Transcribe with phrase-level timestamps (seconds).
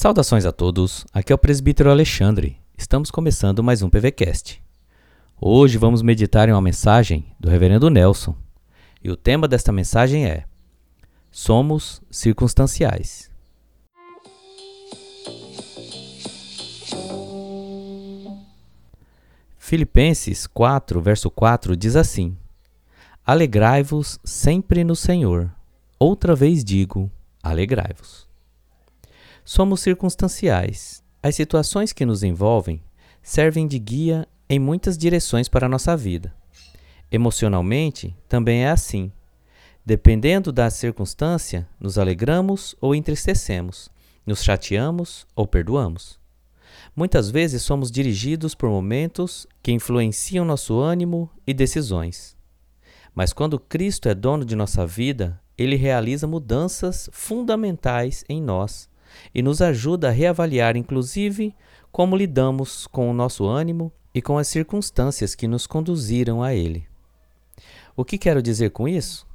[0.00, 2.56] Saudações a todos, aqui é o presbítero Alexandre.
[2.78, 4.62] Estamos começando mais um PVCast.
[5.40, 8.36] Hoje vamos meditar em uma mensagem do reverendo Nelson.
[9.02, 10.44] E o tema desta mensagem é:
[11.32, 13.28] Somos circunstanciais.
[19.58, 22.36] Filipenses 4, verso 4 diz assim:
[23.26, 25.50] Alegrai-vos sempre no Senhor.
[25.98, 27.10] Outra vez digo:
[27.42, 28.27] alegrai-vos.
[29.50, 31.02] Somos circunstanciais.
[31.22, 32.82] As situações que nos envolvem
[33.22, 36.34] servem de guia em muitas direções para a nossa vida.
[37.10, 39.10] Emocionalmente, também é assim.
[39.86, 43.88] Dependendo da circunstância, nos alegramos ou entristecemos,
[44.26, 46.20] nos chateamos ou perdoamos.
[46.94, 52.36] Muitas vezes somos dirigidos por momentos que influenciam nosso ânimo e decisões.
[53.14, 58.87] Mas quando Cristo é dono de nossa vida, ele realiza mudanças fundamentais em nós
[59.34, 61.54] e nos ajuda a reavaliar, inclusive,
[61.90, 66.86] como lidamos com o nosso ânimo e com as circunstâncias que nos conduziram a ele.
[67.96, 69.26] O que quero dizer com isso?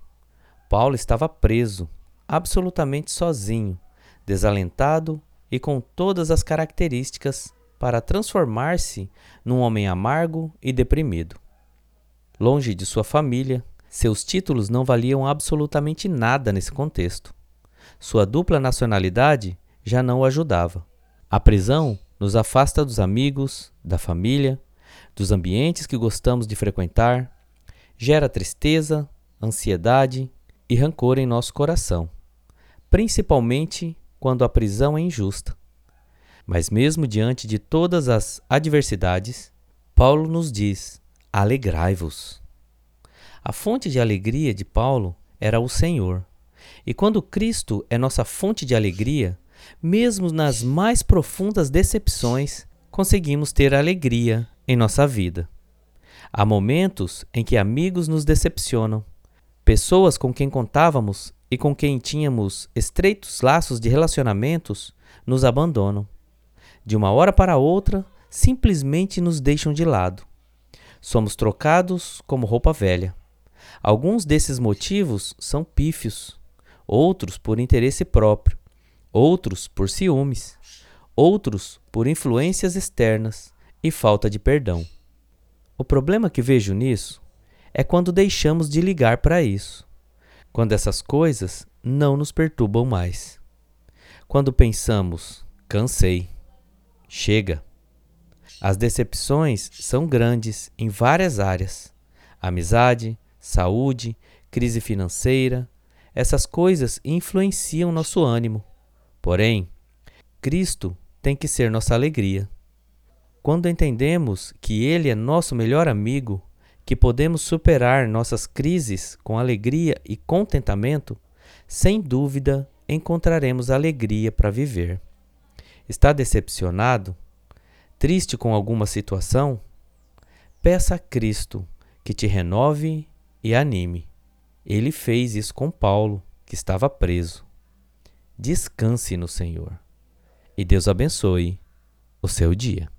[0.69, 1.89] Paulo estava preso,
[2.27, 3.79] absolutamente sozinho,
[4.25, 9.09] desalentado e com todas as características para transformar-se
[9.44, 11.35] num homem amargo e deprimido.
[12.39, 17.35] Longe de sua família, seus títulos não valiam absolutamente nada nesse contexto.
[17.99, 20.86] Sua dupla nacionalidade já não o ajudava.
[21.30, 24.62] A prisão nos afasta dos amigos, da família,
[25.16, 27.31] dos ambientes que gostamos de frequentar,
[27.98, 29.09] gera tristeza,
[29.42, 30.31] ansiedade
[30.70, 32.09] e rancor em nosso coração,
[32.90, 35.56] principalmente quando a prisão é injusta.
[36.45, 39.52] Mas, mesmo diante de todas as adversidades,
[39.95, 42.42] Paulo nos diz: alegrai-vos.
[43.44, 46.25] A fonte de alegria de Paulo era o Senhor.
[46.86, 49.38] E quando Cristo é nossa fonte de alegria,
[49.81, 55.50] mesmo nas mais profundas decepções, conseguimos ter alegria em nossa vida.
[56.31, 59.03] Há momentos em que amigos nos decepcionam,
[59.63, 64.94] pessoas com quem contávamos e com quem tínhamos estreitos laços de relacionamentos
[65.25, 66.07] nos abandonam.
[66.85, 70.24] De uma hora para outra, simplesmente nos deixam de lado.
[71.00, 73.16] Somos trocados como roupa velha.
[73.81, 76.40] Alguns desses motivos são pífios,
[76.88, 78.57] outros por interesse próprio,
[79.13, 80.57] outros por ciúmes,
[81.16, 83.53] outros por influências externas
[83.84, 84.85] e falta de perdão.
[85.78, 87.22] O problema que vejo nisso
[87.72, 89.88] é quando deixamos de ligar para isso,
[90.51, 93.40] quando essas coisas não nos perturbam mais.
[94.28, 96.28] Quando pensamos, cansei,
[97.07, 97.63] chega.
[98.59, 101.94] As decepções são grandes em várias áreas:
[102.41, 104.18] amizade, saúde,
[104.50, 105.69] crise financeira.
[106.16, 108.63] Essas coisas influenciam nosso ânimo.
[109.23, 109.69] Porém,
[110.41, 112.50] Cristo tem que ser nossa alegria.
[113.41, 116.44] Quando entendemos que Ele é nosso melhor amigo,
[116.85, 121.17] que podemos superar nossas crises com alegria e contentamento,
[121.66, 125.00] sem dúvida encontraremos alegria para viver.
[125.88, 127.16] Está decepcionado?
[127.97, 129.62] Triste com alguma situação?
[130.62, 131.66] Peça a Cristo
[132.03, 133.07] que te renove
[133.41, 134.06] e anime.
[134.66, 137.53] Ele fez isso com Paulo, que estava preso.
[138.38, 139.79] Descanse no Senhor.
[140.57, 141.59] E Deus abençoe
[142.21, 142.89] o seu dia.